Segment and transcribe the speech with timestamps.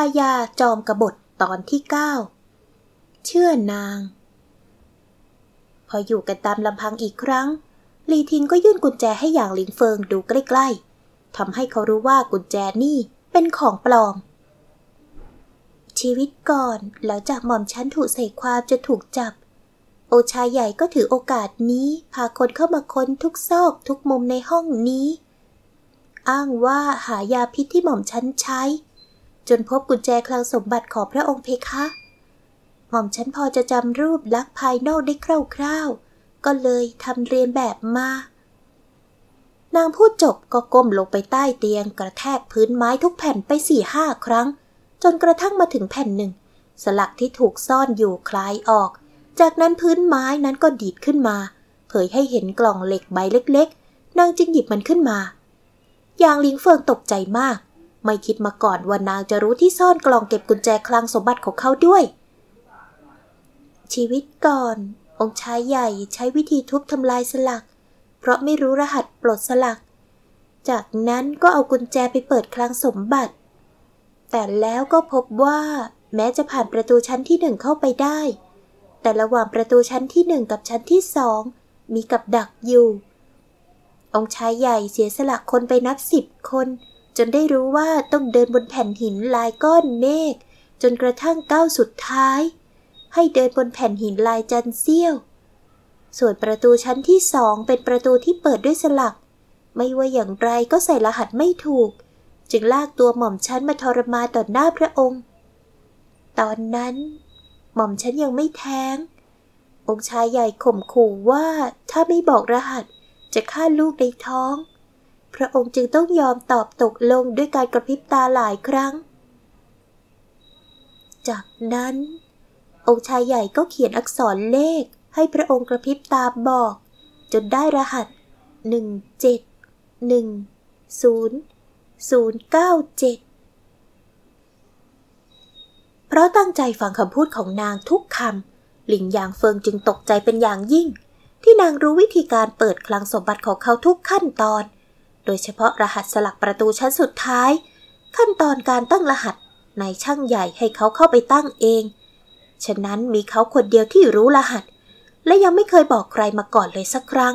[0.00, 2.12] ายาจอมกบฏตอนที่เก้า
[3.26, 3.98] เชื่อนาง
[5.88, 7.48] พออยู่กันตามลำพังอีกครั้ง
[8.10, 12.98] ลีทิงก็ยื่นกุญแจให้อย่างหลิงเฟิงดูใกล้ๆทำให้เขารู้ว่ากุญแจนี่
[13.32, 14.14] เป็นของปลอม
[16.00, 19.32] ชีวิตก่อนหลังจากหม่อมฉันถูกใส่ความจะถูกจับ
[20.08, 25.08] โอชายใหญ่ก็ถือโอกาสนี้พาคนเข้ามาค้นทุกซอกทุกมุมในห้องนี้
[26.30, 28.62] อ้างว่าหายาพิษที่หม่อมฉันใช้
[29.48, 31.84] จนพบกุญแจคลังสมบัติของพระองค์เพคะ
[32.90, 35.14] หม่อมฉันพอจะจำรูปลักษณ์ภายนอกได้
[35.56, 38.08] คร่าวๆ ก็เลยทำเรียนแบบมา
[39.76, 44.46] นางพูดจบก็ก้มลงไปใต้เตียงกระแทกพื้นไม้ทุกแผ่นไปสี่ห้าครั้ง
[45.02, 46.32] จนกระทั่งมาถึงแผ่นหนึ่ง
[46.82, 48.90] สลักที่ถูกซ่อนอยู่คลายออก
[49.40, 51.36] จากนั้นพื้นไม้นั้นก็ดีดขึ้นมา
[51.88, 55.18] เผยให้เห็นกล่องเหล็กใบเล็ก ๆ นางจึงหยิบมันขึ้นมา
[56.22, 57.58] ยางลิงเฟิงตกใจมาก
[58.04, 62.02] ไม่คิดมาก่อนว่านางจะรู้ที่ซ่อนกล่องเก็บกุญแจคลังสมบัติของเขาด้วย
[63.94, 64.76] ชีวิตก่อน
[65.20, 67.64] องค์ชายใหญ่ใช้วิธีทุบทำลายสลัก
[68.20, 69.78] เพราะไม่รู้รหัสปลดสลัก
[70.68, 73.32] จากนั้นก็เอากุญแจไปเปิดคลังสมบัติ
[74.30, 75.60] แต่แล้วก็พบว่า
[76.14, 78.20] แม้จะผ่านประตูชั้นที่หนึ่งเข้าไปได้
[79.02, 81.42] แต่ระหว่างประตูชั้นที่หนึ่งกับชั้นที่สอง
[81.94, 82.88] มีกับดักอยู่
[84.14, 86.68] องค์ชายใหญ่เสียสละคนไปนับสิบคน
[87.16, 90.34] จนได้รู้ว่าต้องเดินบนแผ่นหินลายก้อนเมฆ
[90.82, 92.40] จนกระทั่งก้าวสุดท้าย
[93.14, 95.14] ให้เดินบนแผ่นหินลายจันเสี้ยว
[96.18, 99.14] ส่วนประตูชั้นที่สองเป็นประตูที่เปิดด้วยสลัก
[99.76, 101.90] ไม่ว่าอย่างไรก็ใส่รหัสไม่ถูก
[102.50, 105.20] จึงลากตัวหม่อมชั้นมาทรมานต่อหน้าพระองค์
[106.38, 106.94] ตอนนั้น
[107.74, 108.96] หม่อมฉันยังไม่แท้ง
[109.88, 111.46] องค์ชายใหญ่ข่มขู่ว่า
[111.90, 112.84] ถ้าไม่บอกรหัส
[113.34, 114.54] จะฆ่าลูกในท้อง
[115.34, 118.92] พระองค์จึงต้องยอมตอบตกลงด้วยการกระพริบตาหลายครั้ง
[121.28, 121.44] จาก
[121.74, 121.94] นั้น
[122.88, 126.74] องค์ชายใหญ่ก็เขียนอักษรเลข ให้พระองค์กระพริบตาบอก
[127.32, 128.06] จนได้รหัส
[128.68, 128.86] หนึ่ง
[129.20, 129.40] เจ็ด
[130.08, 130.26] หนึ่ง
[131.00, 131.38] ศูนย์
[132.10, 133.18] ศูนย์เก้าเจ็ด
[136.08, 140.88] เพราะตั้งใจฟังคำพูดของนางทุกคำ หลิงหยางเฟิงจึงตกใจเป็นอย่างยิ่ง
[141.42, 144.62] ที่นางรู้วิธีการเปิดคลังสมบัติของเขาทุกขั้นตอน
[145.24, 147.50] โดยเฉพาะรหัสสลักประตูชั้นสุดท้าย
[148.16, 149.36] ขั้นตอนการตั้งรหัส
[149.80, 151.82] นายช่างใหญ่ให้เขาเข้าไปตั้งเอง
[152.64, 154.64] ฉะนั้นมีเขาคนเดียวที่รู้รหัส
[155.26, 157.34] และยังไม่เคยบอกใครมาก่อนเลยสักครั้ง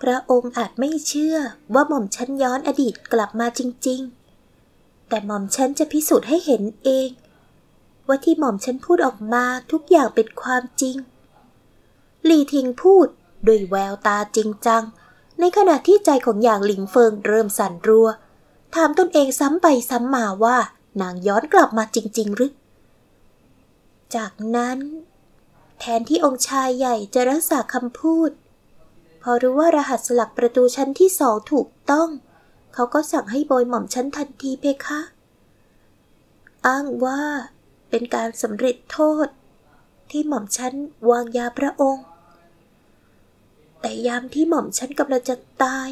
[0.00, 1.36] พระองค์อาจไม่เชื่อ
[1.74, 4.00] ว่าหม่อมฉันย้อนอดีตกลับมาจริง
[4.54, 7.08] ๆ แต่หม่อมฉันจะพิสูจน์ให้เห็นเอง
[8.06, 10.96] ว่าที่หม่อมฉันพูดออกมาทุกอย่างเป็นความจริง
[12.28, 13.06] ลีทิงพูด
[13.46, 14.82] ด้วยแววตาจริงจัง
[15.40, 18.08] ในขณะที่ใจของอย่างหลิงเฟิงเริ่มสั่นรัว
[18.74, 20.56] ถามตนเองซ้ำไปซ้ำมาว่า
[21.00, 22.52] นางย้อนกลับมาจริง ๆ หรือ
[24.16, 24.78] จากนั้น
[25.78, 28.30] แทนที่องค์ชายใหญ่จะรักษาคำพูด
[29.22, 32.08] พอรู้ว่ารหัสสลักประตูชั้นที่สองถูกต้อง
[32.74, 35.00] เขาก็สั่งให้โบยหม่อมชั้นทันทีเพคะ
[36.66, 37.22] อ้างว่า
[37.90, 39.26] เป็นการสำเร็จโทษ
[40.10, 40.74] ที่หม่อมชั้น
[41.10, 42.04] วางยาพระองค์
[43.80, 45.88] แต่ยามที่หม่อมชั้นกำลังจะตาย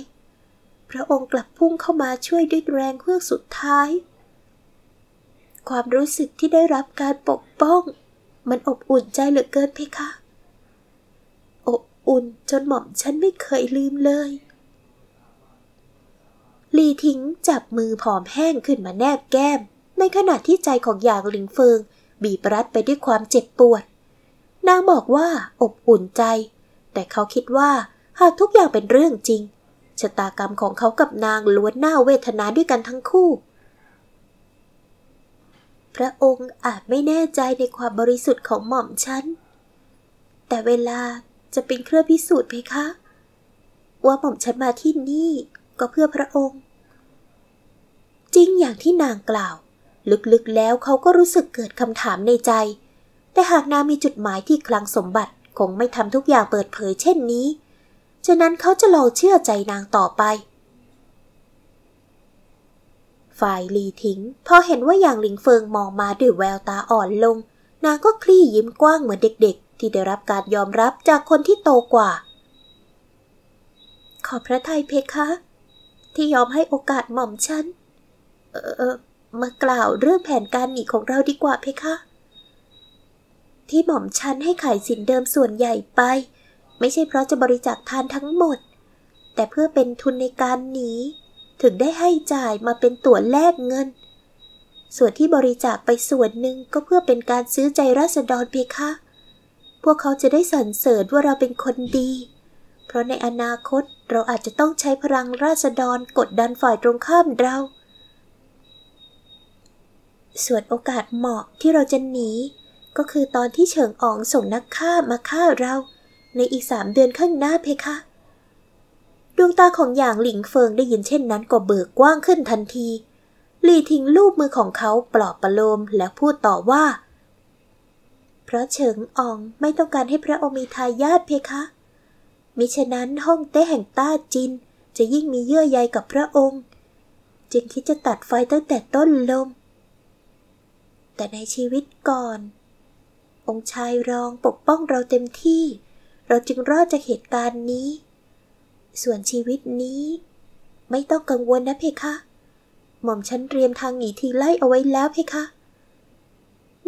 [0.90, 3.88] พระองค์กลับพุ่งเข้ามาช่วยด้วยแรงเพื่อสุดท้าย
[5.68, 7.82] ความรู้สึกที่ได้รับการปกป้อง
[8.48, 10.10] มันอบอุ่นใจเหลือเกินเพคะ
[11.68, 14.30] อบอุ่นจนหม่อมฉันไม่เคยลืมเลย
[16.76, 19.60] ลีทิ้งจับมือผอมแห้งขึ้นมาแนบแก้ม
[19.98, 21.78] ในขณะที่ใจของหยางหลิงเฟิง
[22.22, 23.82] บีบรัดไปด้วยความเจ็บปวด
[24.68, 25.28] นางบอกว่า
[25.62, 26.22] อบอุ่นใจ
[26.98, 27.70] แต่เขาคิดว่า
[28.20, 29.42] หากทุกอย่างเป็นเรื่องจริง
[30.00, 33.30] ชะตากรรมของเขากับนางล้วนน่าเวทนาด้วยกันทั้งคู่
[35.96, 39.24] พระองค์อาจไม่แน่ใจในความบริสุทธิ์ของหม่อมฉัน
[40.48, 41.00] แต่เวลา
[41.54, 42.86] จะเป็นเครื่องพิสูจน์เพคะ
[44.06, 45.32] ว่าหม่อมฉันมาที่นี่
[45.78, 46.60] ก็เพื่อพระองค์
[48.34, 49.56] จริงอย่างที่นางกล่าว
[50.32, 52.52] ลึกๆแล้วเขาก็รู้สึกเกิดคำถามในใจ
[53.32, 57.46] แต่หากนางมีจุดหมายที่คลังสมบัติ คงไม่ทำทุกอย่างเปิดเผยเช่นนี้
[58.26, 60.22] ฉะนั้นเขาจะลองเชื่อใจนางต่อไป
[63.40, 67.36] ฝ่ายลีทิ้งพอเห็นว่าอย่างหลิงเฟิงมองมาด้วยแววตาอ่อนลง
[67.84, 72.10] นางก็คลี่ยิ้มกว้างเหมือนเด็กๆ ที่ได้รับการยอมรับจากคนที่โตกว่า
[74.26, 75.28] ขอพระทัยเพคะ
[76.14, 77.64] ที่ยอมให้โอกาสหม่อมฉัน
[78.52, 78.94] เออเออ
[79.40, 81.94] มากล่าวเรื่องแผนการหนีของเราดีกว่าเพคะ
[83.70, 86.00] ที่หม่อมฉันให้ขายสินเดิมส่วนใหญ่ไป
[86.78, 88.58] ไม่ใช่เพราะจะบริจาคทานทั้งหมด
[89.34, 90.92] แต่เพื่อเป็นทุนในการหนี
[91.62, 93.88] ถึงได้ให้จ่ายมาเป็นตั๋วแลกเงิน
[94.96, 98.90] ส่วนที่บริจาคไปส่วนหนึ่งก็เพื่อเป็นการซื้อใจราษฎรเพคะ
[99.82, 102.10] พวกเขาจะได้สรรเสริญว่าเราเป็นคนดี
[102.86, 107.56] เพราะในอนาคตเราอาจจะต้องใช้พลังราษฎรกดดันฝ่ายตรงข้ามเรา
[110.44, 112.30] ส่วนโอกาสเหมาะที่เราจะหนี
[112.98, 115.74] ก็คือตอนที่เฉิงอ๋องส่งนักฆ่ามาฆ่าเรา
[116.36, 117.96] ในอีกสามเดือนข้างหน้าเพคะ
[119.36, 122.88] ดวงตาของหยางหลิงเฟิงได้ยินเช่นนั้นก็เบิกกว้างขึ้นทันที
[123.66, 126.84] ลีทิ้งลูบมือของเขาปลอบประโลมและพูดต่อว่า
[128.44, 131.62] เพราะเฉิงอองไม่ต้องการให้พระองค์มีทายาทเพคะ
[132.58, 134.50] มิฉะนั้นห้องเต้แห่งต้าจิน
[134.96, 136.60] จะยิ่งมีเยื่อใยกับพระองค์
[137.52, 139.48] จึงคิดจะตัดไฟตั้งแต่ต้นลม
[141.16, 142.38] แต่ในชีวิตก่อน
[143.48, 145.64] องค์ชายรองปกป้องเราเต็มที่
[146.28, 147.88] เราจึงรอดจากเหตุการณ์นี้
[149.02, 150.02] ส่วนชีวิตนี้
[150.90, 152.14] ไม่ต้องกังวลนะเพคะ
[153.02, 155.44] หม่อมฉันเตรียมทางหนีทีไล่เอาไว้แล้วเพคะ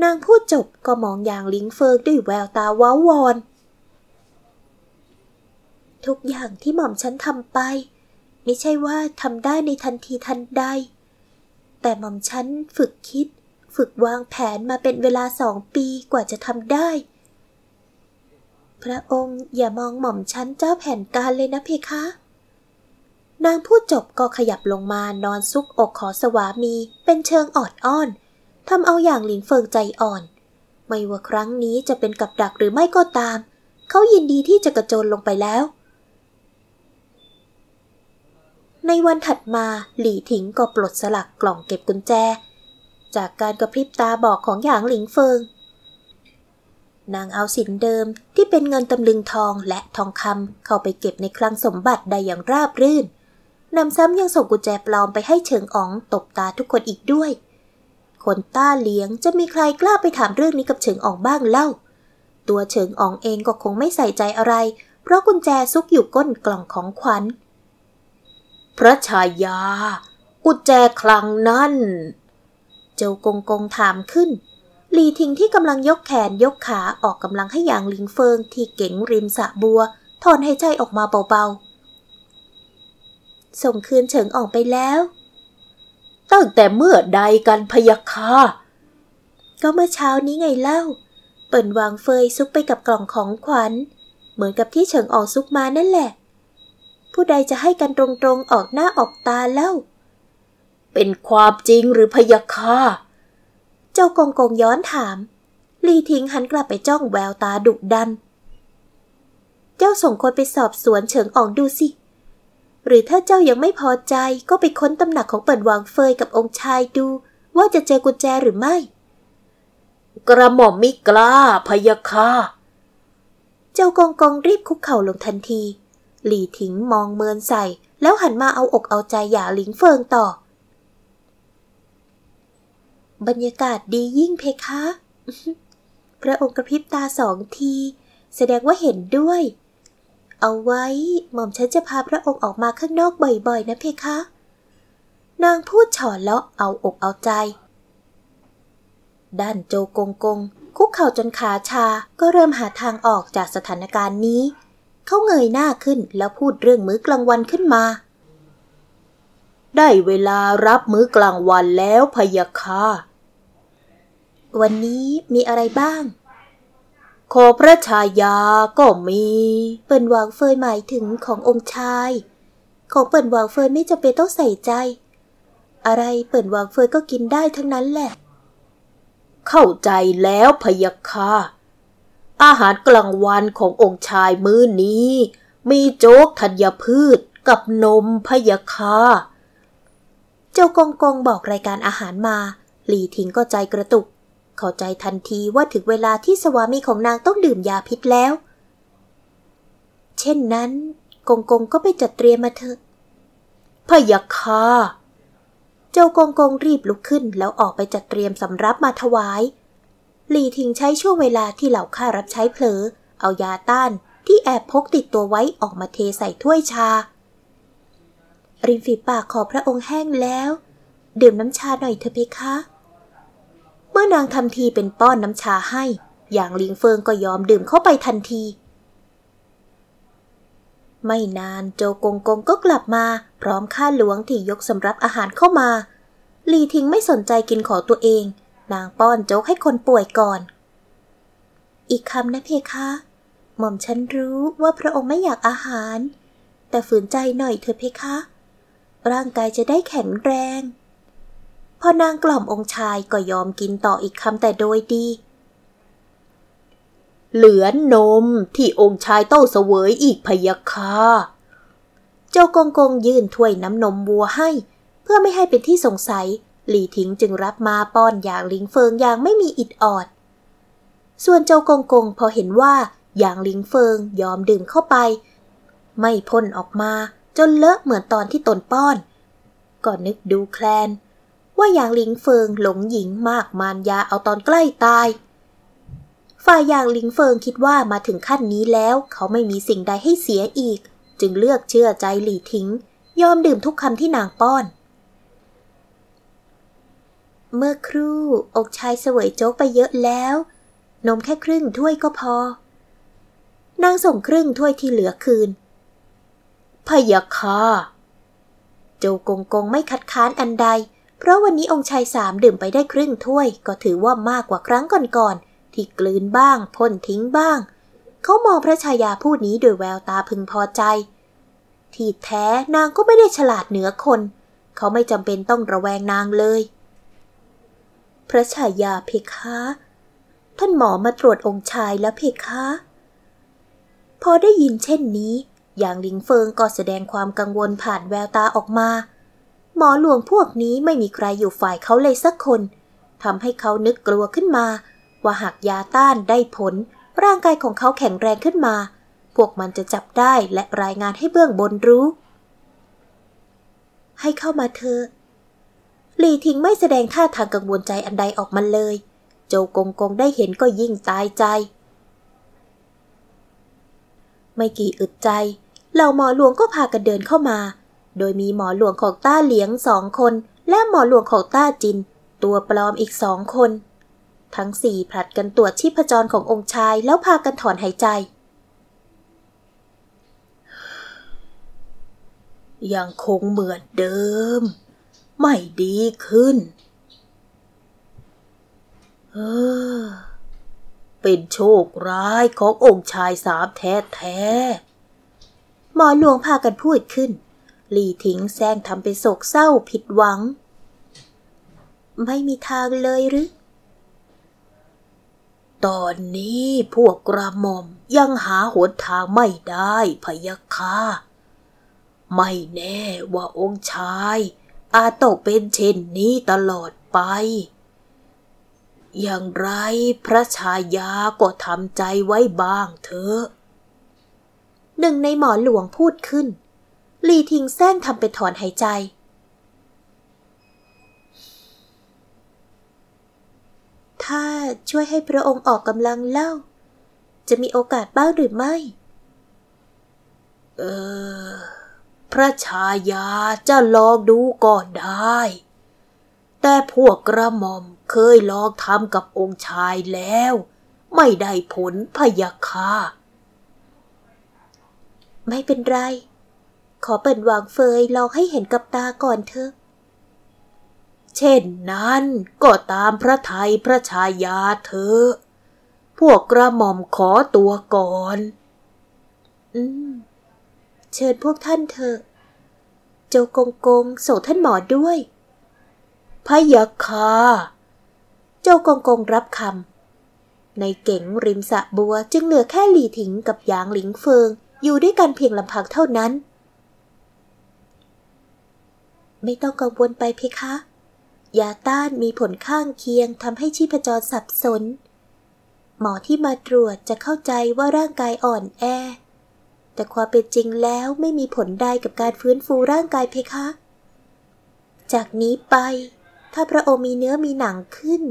[0.02, 3.36] นางพูดจบก็มองอย่างลิงเฟิงด้วยแววตาว้าวอน
[6.06, 7.58] ทุกอย่างที่หม่อมฉันทำไป
[8.44, 10.64] ไม่ใช่ว่าทำได้ในทันทีทันใด
[11.82, 12.46] แต่หม่อมฉัน
[12.76, 13.26] ฝึกคิด
[13.74, 16.88] ฝึกวางแผนมาเป็นเวลาสองปีกว่าจะทำได้
[18.82, 22.04] พระองค์อย่ามองหม่อมชั้นเจ้าแผนการเลยนะเพคะ
[23.44, 26.74] นางพูดจบก็ขยับลงมานอนซุกอกขอสวามี
[27.04, 28.08] เป็นเชิงออดอ้อน
[28.68, 30.22] ทำเอาอย่างหลินเฟิงใจอ่อน
[30.88, 33.38] ไม่ว่าครั้งนี้จะเป็นกับดักหรือไม่ก็ตาม
[33.88, 35.62] เขายินดีที่จะกระโจนลงไปแล้ว
[38.86, 39.66] ในวันถัดมา
[39.98, 42.12] หลี่ถิงก็ปลดสลักกล่องเก็บกุญแจ
[43.16, 45.38] จากการกระพริบตาบอกของหยางหลิงเฟิง
[47.14, 53.04] นางเอาสินเดิมที่เป็นเงินตำลึงทองและทองคำเข้าไปเก็บในคลังสมบัติได้อย่างราบรื่น
[53.76, 57.30] นำซ้ำยังส่งกุญแจปลอมไปให้เฉิงอ๋องตบตาทุกคนอีกด้วย
[58.24, 61.66] คนต้าเลี้ยงจะมีใครกล้าไปถามเรื่องนี้กับเฉิงอ๋องบ้างเล่า
[62.48, 64.54] ตัวเฉิงอ๋องเองก็คงไม่ใส่ใจอะไร
[65.02, 67.24] เพราะกุญแจซุกอยู่ก้นกล่องของขวัญ
[68.78, 69.58] พระชายา
[70.44, 70.70] กุญแจ
[71.00, 71.74] คลังนั่น
[73.00, 74.30] เจ้ากงกงถามขึ้น
[74.92, 79.80] หลีทิงที่กำลังยกแขนยกขาออกกำลังให้อย่างลิงเฟิงที่เก๋งริมสะบัว
[80.22, 85.00] ถอนหายใจออกมาเบาๆ ส่งคืนเฉิงออกไปแล้ว
[86.32, 88.32] ตั้งแต่เมื่อใดกันพยาคา
[89.62, 90.82] ก็เมื่อเช้านี้ไงเล่า
[91.48, 93.72] เปิ่นวางเฟยซุกไปกับกล่องของขวัญ
[94.34, 96.10] เหมือนกับที่เฉิงออกซุกมานั่นแหละ
[97.12, 99.70] ผู้ใดจะให้กันตรงๆออกหน้าออกตาเล่า
[100.94, 102.78] เป็นความจริงหรือพยาคา
[103.94, 105.16] เจ้ากงกงย้อนถาม
[105.86, 108.10] ลีทิงหันกลับไปจ้องแววตาดุดัน
[109.78, 111.88] เจ้าส่งคนไปสอบสวนเฉิงอ่องดูสิ
[112.86, 114.14] หรือถ้าเจ้ายังไม่พอใจ
[114.48, 117.06] ก็ไปค้นตำหนักของเปิ่นวางเฟยกับองค์ชายดู
[117.56, 118.76] ว่าจะเจอกุญแจหรือไม่
[120.28, 121.32] กระหม่อมมิกล้า
[121.68, 122.30] พยาคา
[123.74, 125.62] เจ้ากองกองรีบคุกเข่าลงทันที
[126.26, 127.64] หลี่ถิงมองเมินใส่
[128.02, 130.26] แล้วหันมาเอาอกเอาใจหย่าหลิงเฟิงต่อ
[133.28, 134.82] บรรยากาศดียิ่งเพคะ
[136.22, 137.74] พระองค์กระพริบตาสองที
[138.36, 139.40] แสดงว่าเห็นด้วย
[140.40, 140.84] เอาไว้
[141.32, 144.18] หม่อมฉันจะพาพระองค์ออกมาข้างนอกบ่อยๆ นะเพคะ
[145.44, 147.30] นางพูดฉอนเลาะเอาอกเอาใจ
[149.40, 150.38] ด้านโจกงกง
[150.76, 151.86] คุกเข่าจนขาชา
[152.20, 154.42] ก็เริ่มหาทางออกจากสถานการณ์นี้
[155.06, 157.84] เขาเงยหน้าขึ้นแล้วพูดเรื่องมื้อกลางวันขึ้นมา
[159.76, 162.82] ได้เวลารับมื้อกลางวันแล้วพยาคา
[164.60, 166.02] วันนี้มีอะไรบ้าง
[167.32, 168.38] ขอพระชายา
[168.78, 169.26] ก็มี
[169.86, 172.10] เปิ่นวางเฟยหมายถึงขององค์ชาย
[172.92, 174.72] ของเปิ่นวางเฟยไม่จำเป็นต้องใส่ใจ
[175.86, 178.12] อะไรเปิ่นวางเฟยก็กินได้ทั้งนั้นแหละ
[179.48, 179.90] เข้าใจ
[180.22, 181.30] แล้วพยาคา
[182.42, 185.10] อาหารกลางวันขององค์ชายมื้อนี้
[185.70, 188.96] มีโจ๊กธัญพืชกับนมพยาคา
[190.52, 192.36] เจ้ากองกองบอกรายการอาหารมา
[192.86, 194.06] หลีทิงก็ใจกระตุก
[194.60, 198.32] เข้าใจทันทีว่าถึงเวลาที่สวามีของนางต้องดื่มยาพิษแล้ว
[200.18, 200.70] เช่นนั้น
[201.28, 202.78] กงกงก็ไปจัดเตรียมมาเถอะ
[203.88, 204.64] พยาคา
[205.92, 209.42] เจ้ากงกงรีบลุกขึ้นแล้วออกไปจัดเตรียมสำรับมาถวาย
[210.30, 212.80] หลีทิงใช้ช่วงเวลาที่เหล่าข้ารับใช้เผลอ
[213.20, 213.90] เอายาต้าน
[214.26, 216.88] ที่แอบพกติดตัวไว้ออกมาเทใส่ถ้วยชา
[218.66, 220.50] ริมฝีปากขอพระองค์แห้งแล้ว
[221.20, 222.54] ดื่มน้ำชาหน่อยเถอะเพคะ
[223.90, 225.84] เมื่อนางทำทีเป็นป้อนน้ำชาให้
[226.32, 228.42] อย่างลิงเฟิงก็ยอมดื่มเข้าไปทันที
[231.06, 233.04] ไม่นานโจกงกงก็กลับมา
[233.42, 235.68] พร้อมข้าหลวงที่ยกสำรับอาหารเข้ามา
[236.50, 238.24] ลีทิงไม่สนใจกินของตัวเอง
[238.72, 240.40] นางป้อนโจ๊กให้คนป่วยก่อน
[241.90, 242.88] อีกคำนะเพคะ
[243.58, 245.98] หม่อมฉันรู้ว่าพระองค์ไม่อยากอาหาร
[246.70, 248.16] แต่ฝืนใจหน่อยเถอะเพคะ
[249.12, 250.60] ร่างกายจะได้แข็งแรง
[251.80, 255.06] พอนางกล่อมองค์ชายก็ยอมกินต่ออีกคำแต่โดยดี
[257.34, 258.24] เหลือนม
[258.56, 260.94] ที่องค์ชายเต้าเสวยอีกพยาคา
[262.32, 264.50] เจ้ากงกงยื่นถ้วยน้ำนมวัวให้
[265.02, 266.26] เพื่อไม่ให้เป็นที่สงสัย
[266.68, 270.06] หลี่ทิ้งจึงรับมาป้อนอย่างลิงเฟิงอย่างไม่มีอิดออด
[271.24, 272.74] ส่วนเจ้ากงกงพอเห็นว่า
[273.18, 274.96] อย่างลิงเฟิงยอมดื่มเข้าไป
[276.00, 276.92] ไม่พ่นออกมา
[277.38, 278.96] จนเลอะเหมือนตอนที่ตนป้อน
[279.84, 280.88] ก็นึกดูแคลน
[281.60, 285.08] ว่าอย่างลิงเฟิงหลงหญิงมากมานยาเอาตอนใกล้ตาย
[286.44, 290.80] ฝ่ายอย่างลิงเฟิงคิดว่ามาถึงขั้นนี้แล้ว เขาไม่มีสิ่งใดให้เสียอีก
[291.20, 292.68] จึงเลือกเชื่อใจหลี่ทิ้ง
[293.22, 294.64] ยอมดื่มทุกคำที่นางป้อน
[297.56, 298.20] เมื่อครู่
[298.56, 300.34] อกชายเสวยโจ๊กไปเยอะแล้ว
[301.06, 302.36] นมแค่ครึ่งถ้วยก็พอ
[303.82, 305.48] นางส่งครึ่งถ้วยที่เหลือคืน
[306.88, 307.60] พยาคา
[308.98, 310.66] โจกงกงไม่คัดค้านอันใด
[311.20, 314.84] เพราะวันนี้องค์ชายสามดื่มไปได้ครึ่งถ้วย ก็ถือว่ามากกว่าครั้ง
[315.16, 317.58] ก่อนๆที่กลืนบ้างพ่นทิ้งบ้าง
[318.22, 320.82] เขามองพระชายาผู้นี้โดยแววตาพึงพอใจ
[321.94, 324.20] ที่แท้นางก็ไม่ได้ฉลาดเหนือคน
[324.76, 326.60] เขาไม่จำเป็นต้องระแวงนางเลย
[328.28, 329.58] พระชายาเพคะ
[330.58, 332.64] ท่านหมอมาตรวจองค์ชายแล้วเพคะ
[334.22, 335.34] พอได้ยินเช่นนี้
[335.78, 338.88] อย่างลิงเฟิงก็แสดงความกังวลผ่านแววตาออกมา
[339.80, 342.60] มอหลวงพวกนี้ไม่มีใครอยู่ฝ่ายเขาเลยสักคน
[343.22, 344.66] ทำให้เขานึกกลัวขึ้นมา
[345.24, 346.74] ว่าหากยาต้านได้ผล
[347.22, 348.76] ร่างกายของเขาแข็งแรงขึ้นมา
[349.36, 352.06] พวกมันจะจับได้และรายงานให้เบื้องบนรู้
[354.20, 355.02] ให้เข้ามาเถอะ
[356.18, 358.94] หลีทิงไม่แสดงท่าทางกังวลใจอันใดออกมาเลย
[359.48, 361.44] โจกงกงได้เห็นก็ยิ่งตายใจ
[364.56, 365.30] ไม่กี่อึดใจ
[365.94, 367.58] เหล่าหมอหลวงก็พากันเดินเข้ามา
[368.18, 370.32] โดยมีหมอหลวงของต้าเหลียงสองคน
[370.68, 371.96] และหมอหลวงของต้าจิน
[372.42, 373.70] ตัวปลอมอีกสองคน
[374.56, 378.06] ทั้งสี่ผลัดกันตรวจชีพจรขององค์ชายแล้วพากันถอนหายใจ
[382.94, 384.22] ยังคงเหมือนเดิ
[384.60, 384.62] ม
[385.40, 386.56] ไม่ดีขึ้น
[389.32, 389.38] เอ
[390.00, 390.02] อ
[391.22, 394.40] เป็นโชคร้ายขององค์ชายสามแท้แท้
[395.94, 397.30] หมอหลวงพากันพูดขึ้น
[397.94, 400.40] ลีทิ้งแซงทำเป็นโศกเศร้าผิดหวัง
[402.24, 403.48] ไม่มีทางเลยหรือ
[405.86, 410.98] ตอนนี้พวกกระหม่อมยังหาหนทางไม่ได้พยะค่ะ
[412.34, 413.00] ไม่แน่
[413.34, 414.38] ว่าองค์ชาย
[414.94, 417.18] อาจต้องเป็นเช่นนี้ตลอดไป
[419.20, 419.68] อย่างไร
[420.24, 423.42] พระชายาก็ทำใจไว้บ้างเถอะ
[424.98, 426.46] หนึ่งในหมอหลวงพูดขึ้น
[427.28, 428.86] ลีทิงแซงทำเป็นถอนหายใจ
[434.24, 434.44] ถ้า
[434.90, 436.52] ช่วยให้พระองค์ออกกำลังเล่า
[437.48, 438.74] จะมีโอกาสบ้างหรือไม่
[440.78, 440.82] เอ
[441.48, 441.50] อ
[442.32, 443.28] พระชายา
[443.68, 445.38] จะลองดูก่อนได้
[446.62, 450.52] แต่พวกกระหม่อมเคยลองทำกับองค์ชายแล้ว
[451.16, 452.92] ไม่ได้ผลพยะค่ะ
[455.48, 455.98] ไม่เป็นไร
[457.04, 459.70] ขอเปิดวางเฟยลองให้เห็นกับตาก่อนเถอะ
[461.36, 462.22] เช่นนั้น
[462.62, 465.26] ก็ตามพระไทยพระชายาเถอะ
[466.18, 468.38] พวกกระหม่อมขอตัวก่อน
[469.74, 470.10] อืม
[471.14, 472.18] เชิญพวกท่านเถอะ
[473.28, 475.18] โจกงกงส่งท่านหมอด้วย
[476.46, 477.32] พะยะค่ะ
[478.62, 484.48] โจกงกงรับคำ ในเก๋งริมสะบัวจึงเหลือแค่หลี่ถิงกับหยางหลิงเฟิง
[484.82, 486.32] อยู่ด้วยกันเพียงลำพังเท่านั้น
[489.44, 490.74] ไม่ต้องกังวลไปเพคะ
[491.58, 494.82] ยาต้านมีผลข้างเคียงทำให้ชีพจรสับสน
[496.00, 498.84] หมอที่มาตรวจจะเข้าใจว่าร่างกายอ่อนแอ
[499.94, 503.66] แต่ความเป็นจริงแล้วไม่มีผลใดกับการฟื้นฟูร่างกายเพคะ
[505.12, 505.76] จากนี้ไป
[506.54, 508.22] ถ้าพระองค์มีเนื้อมีหนังขึ้น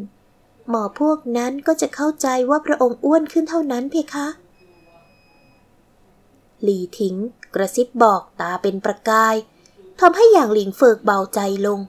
[0.69, 4.27] หมอพวกนั้นก็จะเข้าใจว่าพระองค์อ้วนขึ้นเท่านั้นเพคะ
[6.61, 7.15] หลีทิ้ง
[7.55, 9.35] กระซิบบอกตาเป็นประกาย
[9.99, 11.79] ทำให้อย่างหลิงเฟิกเบาใจลง